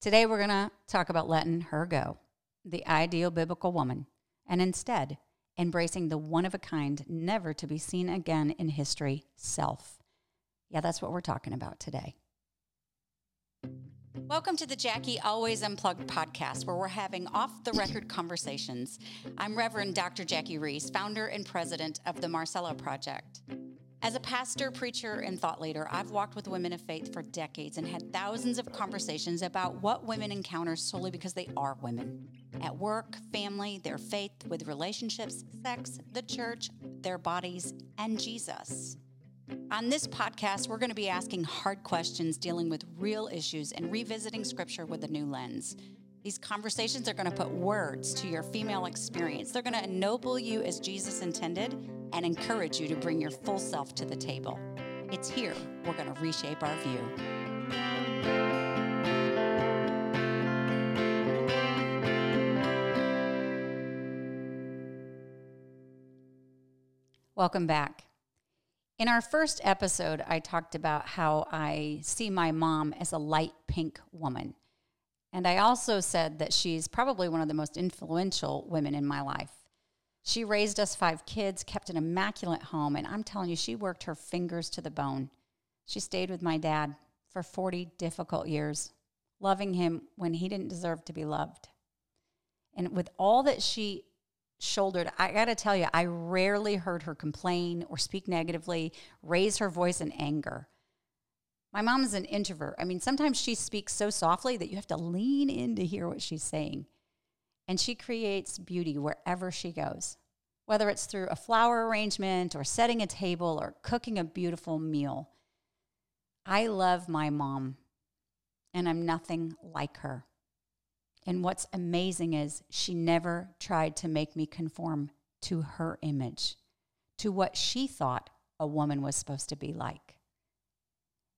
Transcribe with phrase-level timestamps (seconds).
[0.00, 2.16] Today, we're going to talk about letting her go,
[2.64, 4.06] the ideal biblical woman,
[4.48, 5.18] and instead
[5.58, 9.98] embracing the one of a kind, never to be seen again in history self.
[10.70, 12.14] Yeah, that's what we're talking about today.
[14.14, 19.00] Welcome to the Jackie Always Unplugged podcast, where we're having off the record conversations.
[19.36, 20.24] I'm Reverend Dr.
[20.24, 23.42] Jackie Roese, founder and president of the Marcella Project.
[24.02, 27.76] As a pastor, preacher, and thought leader, I've walked with women of faith for decades
[27.76, 32.26] and had thousands of conversations about what women encounter solely because they are women.
[32.62, 36.70] At work, family, their faith, with relationships, sex, the church,
[37.02, 38.96] their bodies, and Jesus.
[39.70, 43.92] On this podcast, we're going to be asking hard questions, dealing with real issues, and
[43.92, 45.76] revisiting scripture with a new lens.
[46.22, 49.52] These conversations are going to put words to your female experience.
[49.52, 53.58] They're going to ennoble you as Jesus intended and encourage you to bring your full
[53.58, 54.58] self to the table.
[55.12, 57.00] It's here we're going to reshape our view.
[67.34, 68.04] Welcome back.
[68.98, 73.54] In our first episode, I talked about how I see my mom as a light
[73.66, 74.54] pink woman.
[75.32, 79.22] And I also said that she's probably one of the most influential women in my
[79.22, 79.59] life.
[80.30, 84.04] She raised us five kids, kept an immaculate home, and I'm telling you, she worked
[84.04, 85.28] her fingers to the bone.
[85.86, 86.94] She stayed with my dad
[87.32, 88.92] for 40 difficult years,
[89.40, 91.70] loving him when he didn't deserve to be loved.
[92.76, 94.04] And with all that she
[94.60, 98.92] shouldered, I got to tell you, I rarely heard her complain or speak negatively,
[99.24, 100.68] raise her voice in anger.
[101.72, 102.76] My mom is an introvert.
[102.78, 106.06] I mean, sometimes she speaks so softly that you have to lean in to hear
[106.06, 106.86] what she's saying.
[107.70, 110.16] And she creates beauty wherever she goes,
[110.66, 115.30] whether it's through a flower arrangement or setting a table or cooking a beautiful meal.
[116.44, 117.76] I love my mom,
[118.74, 120.24] and I'm nothing like her.
[121.24, 125.12] And what's amazing is she never tried to make me conform
[125.42, 126.56] to her image,
[127.18, 130.16] to what she thought a woman was supposed to be like.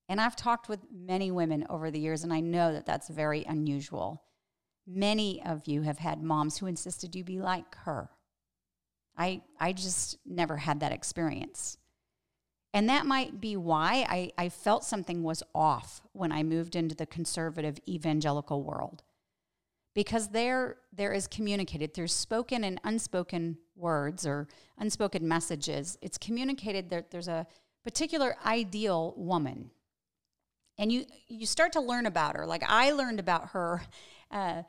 [0.09, 3.45] And I've talked with many women over the years, and I know that that's very
[3.45, 4.23] unusual.
[4.87, 8.11] Many of you have had moms who insisted you be like her.
[9.17, 11.77] I, I just never had that experience.
[12.75, 16.95] And that might be why I, I felt something was off when I moved into
[16.95, 19.03] the conservative evangelical world.
[19.95, 25.99] Because there, there is communicated through spoken and unspoken words or unspoken messages.
[26.01, 27.47] It's communicated that there's a
[27.85, 29.71] particular ideal woman
[30.79, 32.47] and you you start to learn about her.
[32.47, 33.83] Like I learned about her
[34.33, 34.63] uh,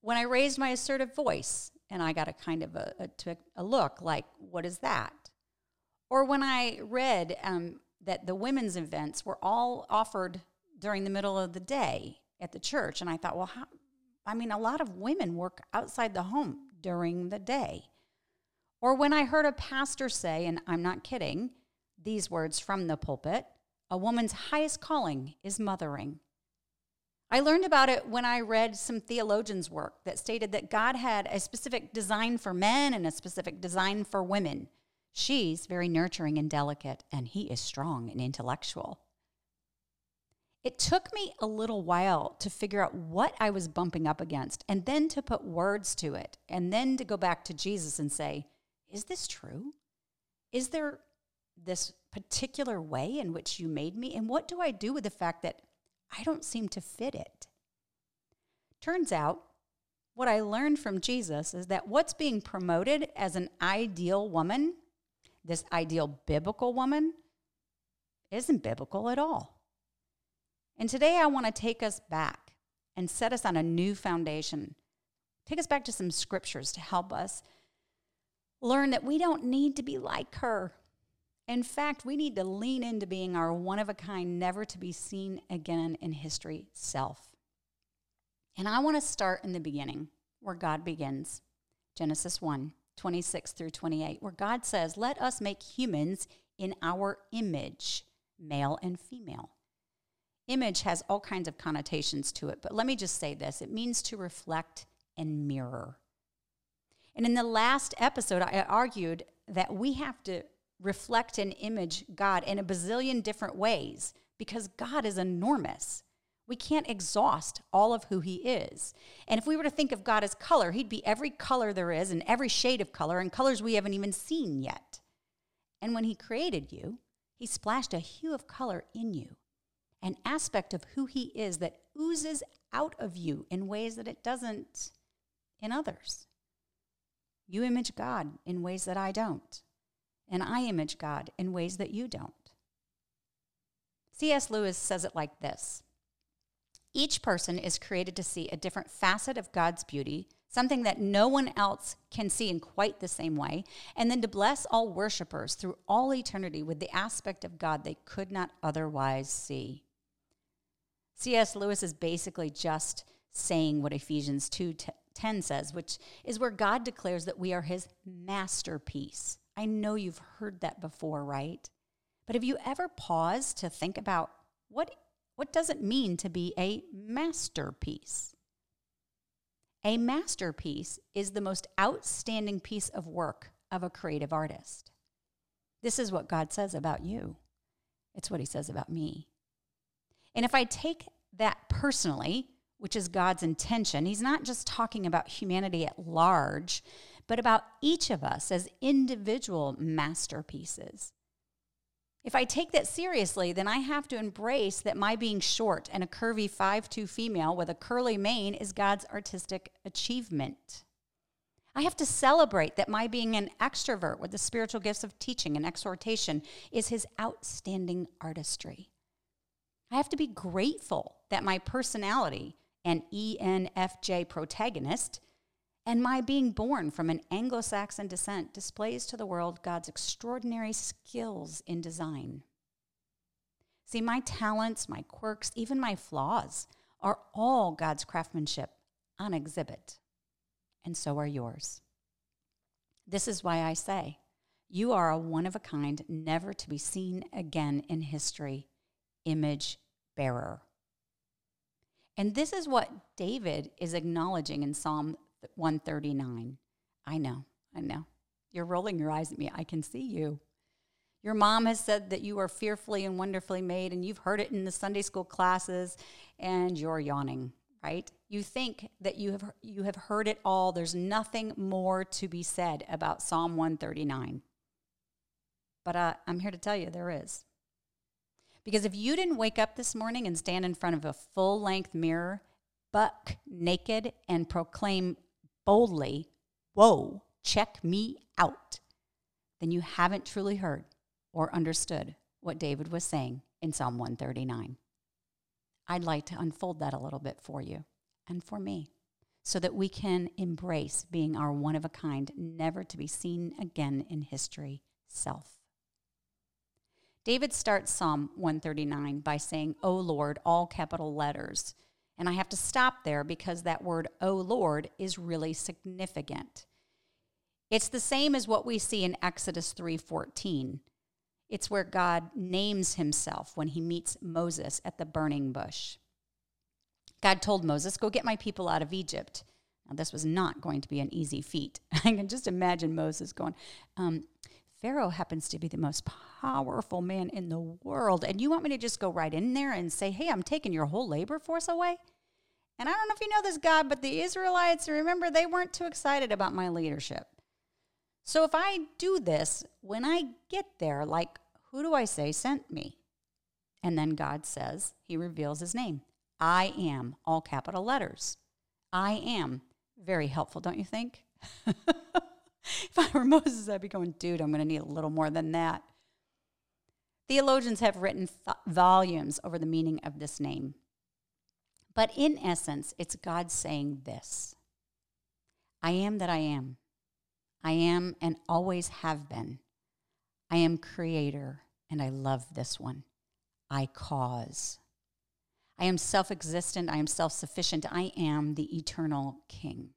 [0.00, 2.94] when I raised my assertive voice, and I got a kind of a,
[3.26, 5.12] a, a look like, what is that?
[6.08, 10.40] Or when I read um, that the women's events were all offered
[10.78, 13.64] during the middle of the day at the church, and I thought, well, how,
[14.26, 17.84] I mean, a lot of women work outside the home during the day.
[18.80, 21.50] Or when I heard a pastor say, and I'm not kidding,
[22.02, 23.44] these words from the pulpit
[23.92, 26.20] a woman's highest calling is mothering.
[27.32, 31.28] I learned about it when I read some theologians' work that stated that God had
[31.30, 34.68] a specific design for men and a specific design for women.
[35.12, 39.00] She's very nurturing and delicate, and he is strong and intellectual.
[40.64, 44.64] It took me a little while to figure out what I was bumping up against,
[44.68, 48.10] and then to put words to it, and then to go back to Jesus and
[48.10, 48.46] say,
[48.90, 49.74] Is this true?
[50.52, 50.98] Is there
[51.56, 54.14] this particular way in which you made me?
[54.16, 55.62] And what do I do with the fact that
[56.16, 57.46] I don't seem to fit it?
[58.80, 59.42] Turns out,
[60.14, 64.74] what I learned from Jesus is that what's being promoted as an ideal woman,
[65.44, 67.14] this ideal biblical woman,
[68.30, 69.60] isn't biblical at all.
[70.78, 72.52] And today I want to take us back
[72.96, 74.74] and set us on a new foundation.
[75.46, 77.42] Take us back to some scriptures to help us
[78.60, 80.72] learn that we don't need to be like her.
[81.50, 84.78] In fact, we need to lean into being our one of a kind, never to
[84.78, 87.32] be seen again in history self.
[88.56, 91.42] And I want to start in the beginning where God begins
[91.96, 98.04] Genesis 1 26 through 28, where God says, Let us make humans in our image,
[98.38, 99.50] male and female.
[100.46, 103.72] Image has all kinds of connotations to it, but let me just say this it
[103.72, 104.86] means to reflect
[105.18, 105.96] and mirror.
[107.16, 110.44] And in the last episode, I argued that we have to
[110.80, 116.02] reflect and image God in a bazillion different ways because God is enormous.
[116.48, 118.94] We can't exhaust all of who He is.
[119.28, 121.92] And if we were to think of God as color, He'd be every color there
[121.92, 125.00] is and every shade of color and colors we haven't even seen yet.
[125.80, 126.98] And when He created you,
[127.38, 129.36] He splashed a hue of color in you,
[130.02, 132.42] an aspect of who He is that oozes
[132.72, 134.90] out of you in ways that it doesn't
[135.60, 136.26] in others.
[137.46, 139.62] You image God in ways that I don't,
[140.30, 142.32] and I image God in ways that you don't.
[144.12, 144.50] C.S.
[144.50, 145.82] Lewis says it like this
[146.94, 151.26] Each person is created to see a different facet of God's beauty, something that no
[151.26, 153.64] one else can see in quite the same way,
[153.96, 157.96] and then to bless all worshipers through all eternity with the aspect of God they
[158.04, 159.84] could not otherwise see.
[161.14, 161.56] C.S.
[161.56, 164.74] Lewis is basically just saying what Ephesians 2
[165.14, 169.38] 10 says, which is where God declares that we are his masterpiece.
[169.56, 171.68] I know you've heard that before, right?
[172.26, 174.30] But have you ever paused to think about
[174.68, 174.94] what,
[175.36, 178.34] what does it mean to be a masterpiece?
[179.84, 184.90] A masterpiece is the most outstanding piece of work of a creative artist.
[185.82, 187.36] This is what God says about you.
[188.14, 189.28] It's what he says about me.
[190.34, 191.06] And if I take
[191.36, 192.48] that personally,
[192.78, 196.82] which is God's intention, he's not just talking about humanity at large,
[197.30, 201.12] but about each of us as individual masterpieces.
[202.24, 206.02] If I take that seriously, then I have to embrace that my being short and
[206.02, 210.82] a curvy five-two female with a curly mane is God's artistic achievement.
[211.72, 215.56] I have to celebrate that my being an extrovert with the spiritual gifts of teaching
[215.56, 216.42] and exhortation
[216.72, 218.90] is his outstanding artistry.
[219.92, 225.20] I have to be grateful that my personality, an ENFJ protagonist,
[225.86, 230.72] and my being born from an Anglo Saxon descent displays to the world God's extraordinary
[230.72, 232.42] skills in design.
[233.86, 236.68] See, my talents, my quirks, even my flaws
[237.00, 238.70] are all God's craftsmanship
[239.18, 239.98] on exhibit,
[240.84, 241.80] and so are yours.
[243.06, 244.18] This is why I say,
[244.68, 248.68] you are a one of a kind, never to be seen again in history
[249.24, 249.78] image
[250.16, 250.62] bearer.
[252.16, 255.16] And this is what David is acknowledging in Psalm
[255.54, 256.58] 139.
[257.06, 257.44] I know,
[257.74, 258.06] I know.
[258.52, 259.50] You're rolling your eyes at me.
[259.54, 260.40] I can see you.
[261.22, 264.50] Your mom has said that you are fearfully and wonderfully made, and you've heard it
[264.50, 265.98] in the Sunday school classes,
[266.38, 267.52] and you're yawning,
[267.84, 268.10] right?
[268.28, 270.72] You think that you have, you have heard it all.
[270.72, 274.40] There's nothing more to be said about Psalm 139.
[275.84, 277.44] But uh, I'm here to tell you there is.
[278.64, 281.60] Because if you didn't wake up this morning and stand in front of a full
[281.60, 282.42] length mirror,
[282.92, 285.16] buck naked, and proclaim
[285.64, 286.28] boldly,
[286.74, 288.80] Whoa, check me out,
[289.60, 290.84] then you haven't truly heard
[291.32, 294.76] or understood what David was saying in Psalm 139.
[295.88, 297.84] I'd like to unfold that a little bit for you
[298.28, 298.90] and for me
[299.42, 303.52] so that we can embrace being our one of a kind, never to be seen
[303.60, 305.56] again in history self.
[307.24, 311.74] David starts Psalm 139 by saying, O Lord, all capital letters.
[312.20, 316.66] And I have to stop there because that word, O Lord, is really significant.
[317.70, 320.80] It's the same as what we see in Exodus 3:14.
[321.48, 325.96] It's where God names himself when he meets Moses at the burning bush.
[327.22, 329.42] God told Moses, Go get my people out of Egypt.
[329.88, 331.80] Now, this was not going to be an easy feat.
[331.92, 333.54] I can just imagine Moses going,
[333.96, 334.24] um,
[334.80, 336.04] Pharaoh happens to be the most
[336.40, 338.24] powerful man in the world.
[338.24, 340.72] And you want me to just go right in there and say, hey, I'm taking
[340.72, 341.98] your whole labor force away?
[342.80, 345.74] And I don't know if you know this, God, but the Israelites, remember, they weren't
[345.74, 347.26] too excited about my leadership.
[348.24, 351.38] So if I do this, when I get there, like,
[351.70, 352.96] who do I say sent me?
[353.82, 356.00] And then God says, He reveals His name
[356.40, 358.38] I am, all capital letters.
[358.94, 359.60] I am.
[360.02, 361.22] Very helpful, don't you think?
[361.66, 365.28] if I were Moses, I'd be going, dude, I'm going to need a little more
[365.28, 365.82] than that.
[367.28, 370.74] Theologians have written th- volumes over the meaning of this name.
[371.94, 374.54] But in essence, it's God saying this
[375.82, 376.76] I am that I am.
[377.62, 379.58] I am and always have been.
[380.50, 383.04] I am creator, and I love this one.
[383.70, 384.78] I cause.
[385.78, 386.90] I am self existent.
[386.90, 387.86] I am self sufficient.
[387.90, 389.90] I am the eternal king.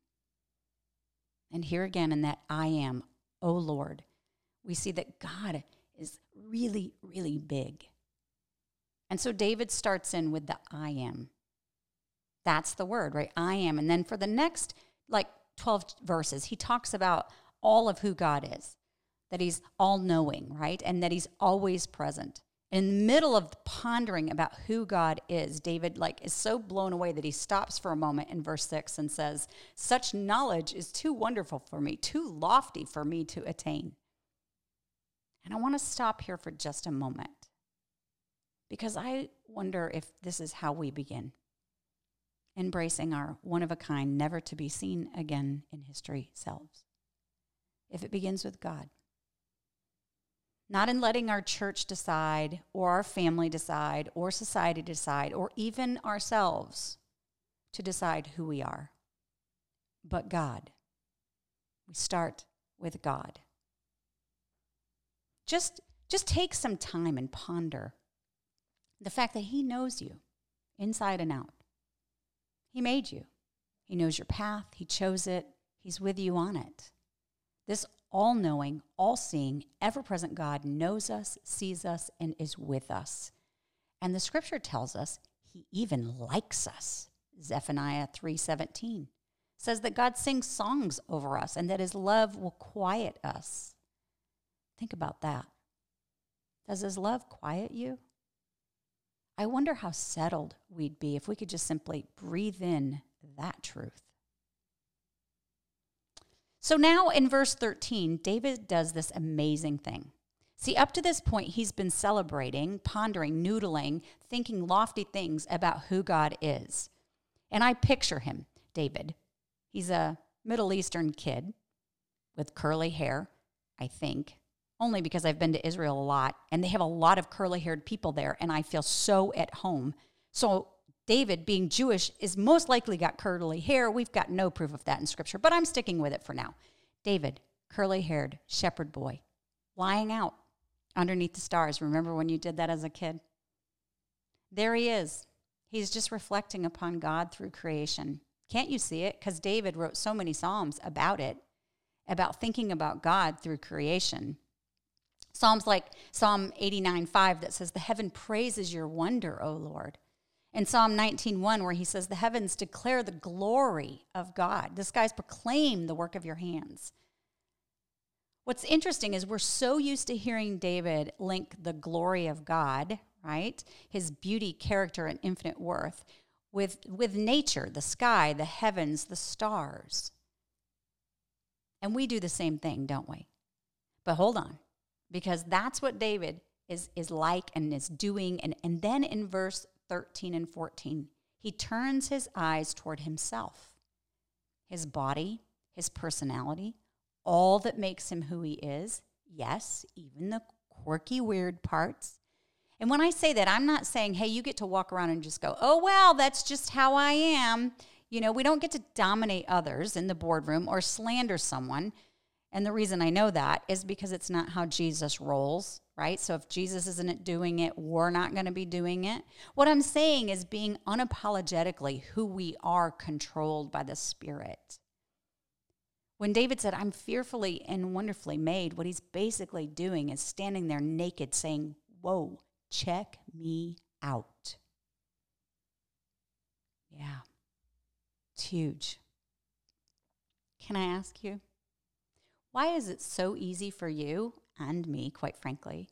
[1.52, 3.04] And here again, in that I am,
[3.42, 4.04] O Lord,
[4.66, 5.64] we see that God
[5.98, 6.20] is
[6.50, 7.86] really, really big.
[9.10, 11.30] And so David starts in with the I am.
[12.46, 13.32] That's the word, right?
[13.38, 13.80] I am.
[13.80, 14.74] And then for the next
[15.10, 17.28] like 12 verses, he talks about
[17.62, 18.76] all of who God is,
[19.32, 20.82] that he's all knowing, right?
[20.86, 22.42] And that he's always present
[22.74, 27.12] in the middle of pondering about who God is, David like is so blown away
[27.12, 31.14] that he stops for a moment in verse 6 and says, "Such knowledge is too
[31.14, 33.96] wonderful for me, too lofty for me to attain."
[35.46, 37.52] And I want to stop here for just a moment.
[38.72, 41.34] Because I wonder if this is how we begin.
[42.58, 46.84] Embracing our one of a kind, never to be seen again in history selves.
[47.90, 48.90] If it begins with God,
[50.70, 56.00] not in letting our church decide, or our family decide, or society decide, or even
[56.04, 56.98] ourselves
[57.74, 58.92] to decide who we are,
[60.04, 60.72] but God.
[61.88, 62.46] We start
[62.80, 63.40] with God.
[65.46, 67.94] Just, just take some time and ponder
[69.02, 70.22] the fact that He knows you
[70.80, 71.63] inside and out.
[72.74, 73.26] He made you,
[73.88, 75.46] He knows your path, He chose it,
[75.82, 76.92] He's with you on it.
[77.68, 82.92] This all knowing, all seeing, ever present God knows us, sees us, and is with
[82.92, 83.32] us.
[84.02, 87.10] And the scripture tells us He even likes us.
[87.42, 89.08] Zephaniah 3:17
[89.58, 93.76] says that God sings songs over us and that his love will quiet us.
[94.78, 95.46] Think about that.
[96.68, 98.00] Does his love quiet you?
[99.38, 103.02] I wonder how settled we'd be if we could just simply breathe in
[103.38, 104.04] that truth.
[106.60, 110.12] So now in verse 13, David does this amazing thing.
[110.56, 116.04] See, up to this point, he's been celebrating, pondering, noodling, thinking lofty things about who
[116.04, 116.90] God is.
[117.52, 119.16] And I picture him, David.
[119.72, 121.54] He's a Middle Eastern kid
[122.38, 123.30] with curly hair,
[123.80, 124.38] I think
[124.84, 127.60] only because I've been to Israel a lot and they have a lot of curly
[127.60, 129.96] haired people there and I feel so at home.
[130.32, 130.68] So,
[131.08, 133.90] David, being Jewish, is most likely got curly hair.
[133.90, 136.56] We've got no proof of that in scripture, but I'm sticking with it for now.
[137.04, 139.22] David, curly haired shepherd boy,
[139.76, 140.36] lying out
[140.96, 141.82] underneath the stars.
[141.82, 143.20] Remember when you did that as a kid?
[144.52, 145.26] There he is.
[145.70, 148.22] He's just reflecting upon God through creation.
[148.50, 149.20] Can't you see it?
[149.20, 151.38] Because David wrote so many Psalms about it,
[152.08, 154.38] about thinking about God through creation.
[155.34, 159.98] Psalms like Psalm 89 5 that says, The heaven praises your wonder, O Lord.
[160.54, 164.76] And Psalm 19 1, where he says, The heavens declare the glory of God.
[164.76, 166.94] The skies proclaim the work of your hands.
[168.46, 173.64] What's interesting is we're so used to hearing David link the glory of God, right?
[173.90, 176.04] His beauty, character, and infinite worth
[176.52, 180.12] with, with nature, the sky, the heavens, the stars.
[181.82, 183.28] And we do the same thing, don't we?
[184.06, 184.60] But hold on
[185.14, 188.42] because that's what David is, is like and is doing.
[188.42, 193.72] And, and then in verse 13 and 14, he turns his eyes toward himself,
[194.68, 195.42] his body,
[195.76, 196.76] his personality,
[197.24, 199.02] all that makes him who he is.
[199.26, 202.20] Yes, even the quirky, weird parts.
[202.80, 205.24] And when I say that, I'm not saying, hey, you get to walk around and
[205.24, 207.74] just go, oh, well, that's just how I am.
[208.10, 211.94] You know, we don't get to dominate others in the boardroom or slander someone.
[212.54, 216.20] And the reason I know that is because it's not how Jesus rolls, right?
[216.20, 219.24] So if Jesus isn't doing it, we're not going to be doing it.
[219.56, 224.78] What I'm saying is being unapologetically who we are controlled by the Spirit.
[226.20, 230.80] When David said, I'm fearfully and wonderfully made, what he's basically doing is standing there
[230.80, 234.58] naked saying, Whoa, check me out.
[236.92, 237.22] Yeah,
[238.36, 239.00] it's huge.
[240.62, 241.42] Can I ask you?
[242.54, 245.90] Why is it so easy for you and me, quite frankly,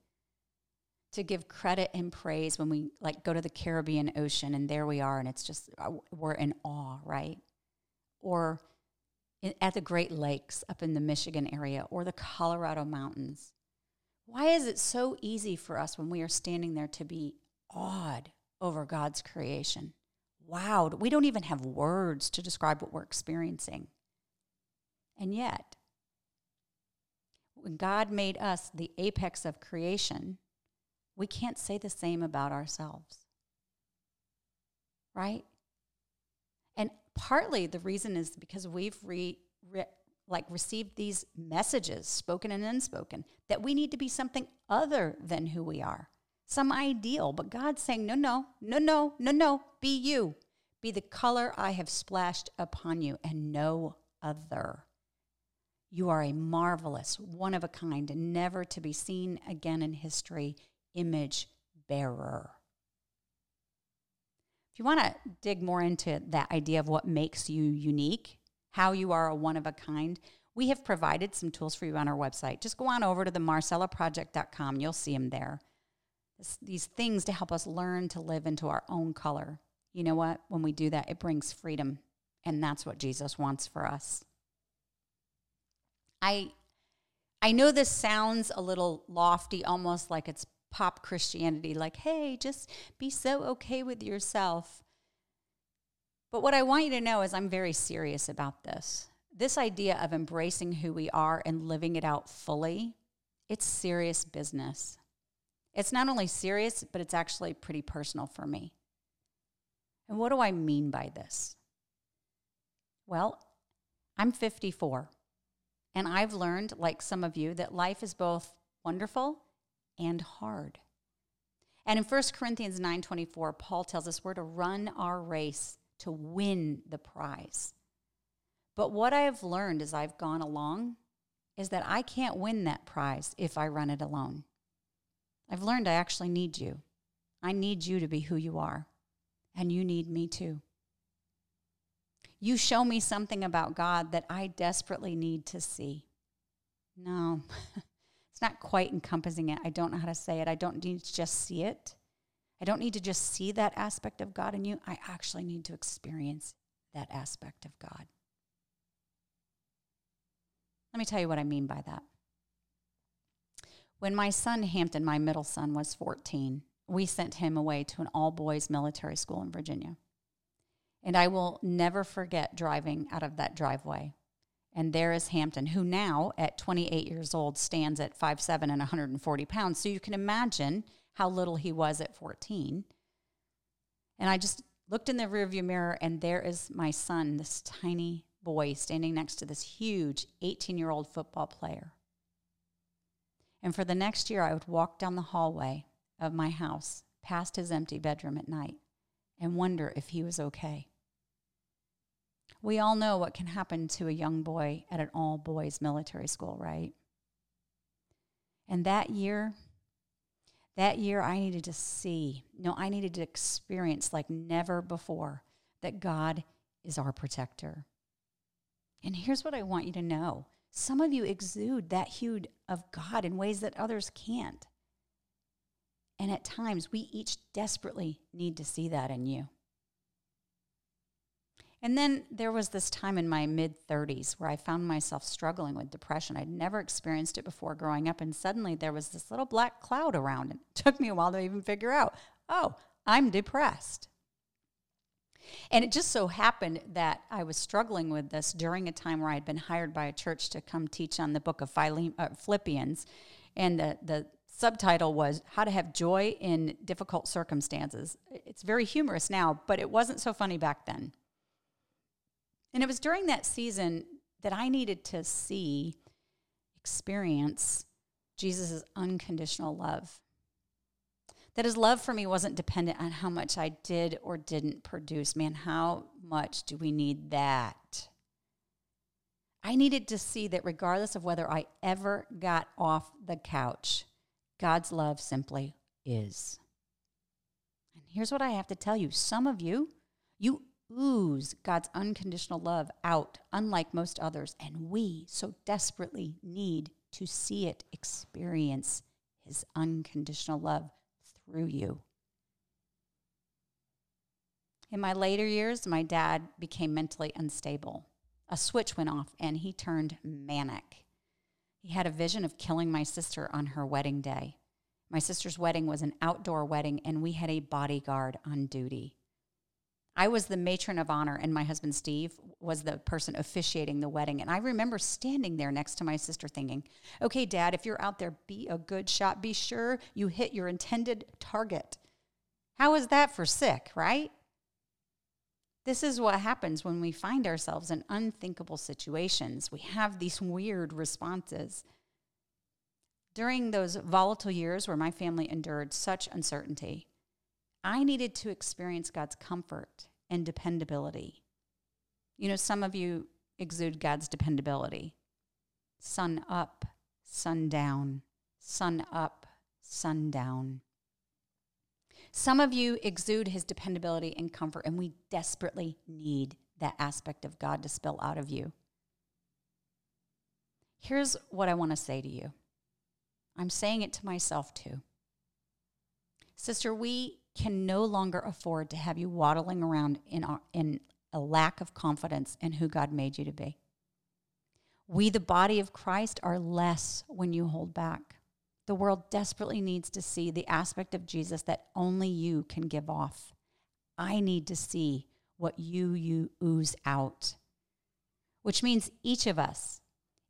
[1.13, 4.85] to give credit and praise when we like go to the Caribbean Ocean and there
[4.85, 7.39] we are and it's just uh, we're in awe, right?
[8.21, 8.61] Or
[9.41, 13.53] in, at the Great Lakes up in the Michigan area or the Colorado mountains.
[14.27, 17.33] Why is it so easy for us when we are standing there to be
[17.71, 18.29] awed
[18.61, 19.93] over God's creation?
[20.47, 20.99] Wowed.
[20.99, 23.87] We don't even have words to describe what we're experiencing.
[25.19, 25.75] And yet,
[27.63, 30.37] when God made us the apex of creation,
[31.15, 33.25] we can't say the same about ourselves.
[35.13, 35.43] Right?
[36.75, 39.37] And partly the reason is because we've re,
[39.71, 39.85] re,
[40.27, 45.47] like received these messages, spoken and unspoken, that we need to be something other than
[45.47, 46.09] who we are,
[46.45, 47.33] some ideal.
[47.33, 50.35] But God's saying, no, no, no, no, no, no, be you.
[50.81, 54.85] Be the color I have splashed upon you and no other.
[55.91, 59.91] You are a marvelous, one of a kind, and never to be seen again in
[59.93, 60.55] history
[60.95, 61.49] image
[61.89, 62.51] bearer.
[64.73, 68.37] If you want to dig more into that idea of what makes you unique,
[68.71, 70.17] how you are a one of a kind,
[70.55, 72.61] we have provided some tools for you on our website.
[72.61, 74.77] Just go on over to the marcellaproject.com.
[74.77, 75.59] You'll see them there.
[76.37, 79.59] This, these things to help us learn to live into our own color.
[79.93, 80.39] You know what?
[80.47, 81.99] When we do that, it brings freedom.
[82.45, 84.23] And that's what Jesus wants for us.
[86.21, 86.51] I
[87.41, 92.69] I know this sounds a little lofty, almost like it's pop Christianity, like, hey, just
[92.99, 94.83] be so okay with yourself.
[96.31, 99.09] But what I want you to know is I'm very serious about this.
[99.35, 102.93] This idea of embracing who we are and living it out fully,
[103.49, 104.97] it's serious business.
[105.73, 108.73] It's not only serious, but it's actually pretty personal for me.
[110.07, 111.55] And what do I mean by this?
[113.07, 113.39] Well,
[114.17, 115.09] I'm 54,
[115.93, 119.43] and I've learned, like some of you, that life is both wonderful
[119.99, 120.79] and hard.
[121.85, 126.81] And in 1 Corinthians 9:24, Paul tells us we're to run our race to win
[126.87, 127.73] the prize.
[128.75, 130.95] But what I have learned as I've gone along
[131.57, 134.45] is that I can't win that prize if I run it alone.
[135.49, 136.81] I've learned I actually need you.
[137.43, 138.87] I need you to be who you are,
[139.55, 140.61] and you need me too.
[142.41, 146.03] You show me something about God that I desperately need to see.
[146.97, 147.43] No,
[147.75, 149.59] it's not quite encompassing it.
[149.63, 150.47] I don't know how to say it.
[150.47, 151.95] I don't need to just see it.
[152.59, 154.79] I don't need to just see that aspect of God in you.
[154.87, 156.55] I actually need to experience
[156.95, 158.07] that aspect of God.
[160.93, 162.03] Let me tell you what I mean by that.
[163.99, 168.09] When my son Hampton, my middle son, was 14, we sent him away to an
[168.15, 169.95] all boys military school in Virginia.
[171.03, 174.13] And I will never forget driving out of that driveway.
[174.73, 179.45] And there is Hampton, who now, at 28 years old, stands at 5'7 and 140
[179.45, 179.79] pounds.
[179.79, 182.85] So you can imagine how little he was at 14.
[184.17, 188.25] And I just looked in the rearview mirror, and there is my son, this tiny
[188.43, 191.93] boy, standing next to this huge 18 year old football player.
[193.63, 195.85] And for the next year, I would walk down the hallway
[196.19, 198.75] of my house past his empty bedroom at night
[199.39, 200.87] and wonder if he was okay.
[202.61, 206.27] We all know what can happen to a young boy at an all boys military
[206.27, 206.93] school, right?
[208.67, 209.53] And that year,
[210.77, 215.43] that year, I needed to see, no, I needed to experience like never before
[215.81, 216.43] that God
[216.85, 217.85] is our protector.
[219.03, 222.89] And here's what I want you to know some of you exude that hue of
[222.91, 224.65] God in ways that others can't.
[226.17, 229.49] And at times, we each desperately need to see that in you.
[231.83, 235.73] And then there was this time in my mid 30s where I found myself struggling
[235.73, 236.37] with depression.
[236.37, 240.15] I'd never experienced it before growing up, and suddenly there was this little black cloud
[240.15, 240.59] around it.
[240.75, 242.13] Took me a while to even figure out,
[242.47, 242.75] oh,
[243.07, 244.09] I'm depressed.
[245.71, 249.31] And it just so happened that I was struggling with this during a time where
[249.31, 252.29] I had been hired by a church to come teach on the book of uh,
[252.37, 253.07] Philippians.
[253.57, 258.17] And the, the subtitle was How to Have Joy in Difficult Circumstances.
[258.29, 261.11] It's very humorous now, but it wasn't so funny back then.
[262.73, 264.05] And it was during that season
[264.41, 265.95] that I needed to see,
[266.77, 267.85] experience
[268.37, 270.21] Jesus' unconditional love
[271.55, 275.35] that his love for me wasn't dependent on how much I did or didn't produce.
[275.35, 278.07] Man, how much do we need that?
[279.63, 284.05] I needed to see that regardless of whether I ever got off the couch,
[284.59, 286.57] God's love simply is.
[287.93, 289.89] And here's what I have to tell you some of you,
[290.39, 290.63] you
[290.97, 297.67] ooze God's unconditional love out, unlike most others, and we so desperately need to see
[297.67, 299.03] it, experience
[299.45, 300.89] his unconditional love
[301.45, 301.99] through you.
[304.91, 308.07] In my later years, my dad became mentally unstable.
[308.49, 311.05] A switch went off and he turned manic.
[311.81, 314.57] He had a vision of killing my sister on her wedding day.
[315.09, 319.15] My sister's wedding was an outdoor wedding, and we had a bodyguard on duty.
[320.15, 324.09] I was the matron of honor, and my husband Steve was the person officiating the
[324.09, 324.41] wedding.
[324.41, 326.83] And I remember standing there next to my sister thinking,
[327.21, 329.41] okay, dad, if you're out there, be a good shot.
[329.41, 331.97] Be sure you hit your intended target.
[332.77, 334.31] How is that for sick, right?
[335.85, 339.71] This is what happens when we find ourselves in unthinkable situations.
[339.71, 341.83] We have these weird responses.
[343.33, 347.07] During those volatile years where my family endured such uncertainty,
[347.83, 351.43] I needed to experience God's comfort and dependability.
[352.37, 355.13] You know, some of you exude God's dependability.
[355.99, 356.85] Sun up,
[357.23, 358.21] sun down,
[358.59, 359.45] sun up,
[359.81, 360.81] sun down.
[362.31, 367.59] Some of you exude his dependability and comfort, and we desperately need that aspect of
[367.59, 368.71] God to spill out of you.
[370.97, 372.53] Here's what I want to say to you
[373.57, 375.01] I'm saying it to myself too.
[376.55, 380.43] Sister, we can no longer afford to have you waddling around in,
[380.73, 380.99] in
[381.31, 383.77] a lack of confidence in who God made you to be.
[385.07, 388.37] We, the body of Christ, are less when you hold back.
[388.87, 393.09] The world desperately needs to see the aspect of Jesus that only you can give
[393.09, 393.53] off.
[394.17, 397.55] I need to see what you, you ooze out.
[398.63, 400.01] Which means each of us,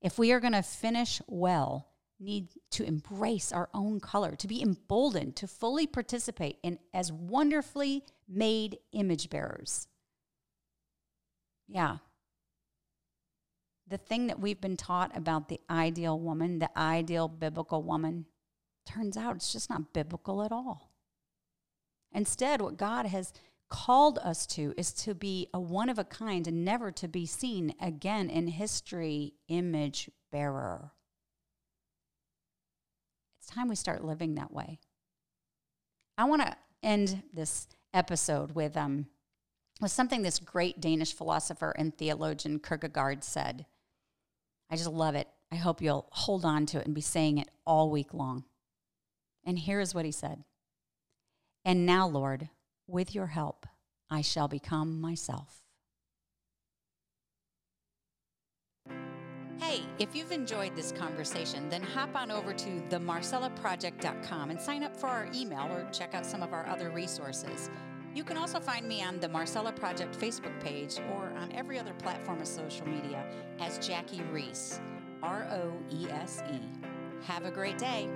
[0.02, 1.91] if we are going to finish well,
[2.22, 8.04] need to embrace our own color, to be emboldened, to fully participate in as wonderfully
[8.30, 9.88] made image bearers.
[11.68, 11.98] Yeah.
[13.88, 18.26] The thing that we've been taught about the ideal woman, the ideal biblical woman,
[18.86, 20.92] turns out it's just not biblical at all.
[22.14, 23.34] Instead, what God has
[23.70, 27.26] called us to is to be a one of a kind and never to be
[27.26, 30.92] seen again in history image bearer.
[33.54, 34.80] Time we start living that way.
[36.18, 39.08] I want to end this episode with um
[39.82, 43.66] with something this great Danish philosopher and theologian Kierkegaard said.
[44.70, 45.28] I just love it.
[45.52, 48.46] I hope you'll hold on to it and be saying it all week long.
[49.44, 50.44] And here is what he said
[51.66, 52.50] And now, Lord,
[52.88, 53.66] with your help,
[54.10, 55.61] I shall become myself.
[59.62, 64.98] Hey, if you've enjoyed this conversation, then hop on over to themarcellaproject.com and sign up
[64.98, 67.70] for our email or check out some of our other resources.
[68.16, 71.94] You can also find me on the Marcella Project Facebook page or on every other
[71.94, 73.24] platform of social media
[73.60, 74.82] as Jackie Roese,
[75.22, 76.60] R O E S E.
[77.28, 78.10] Have a great day.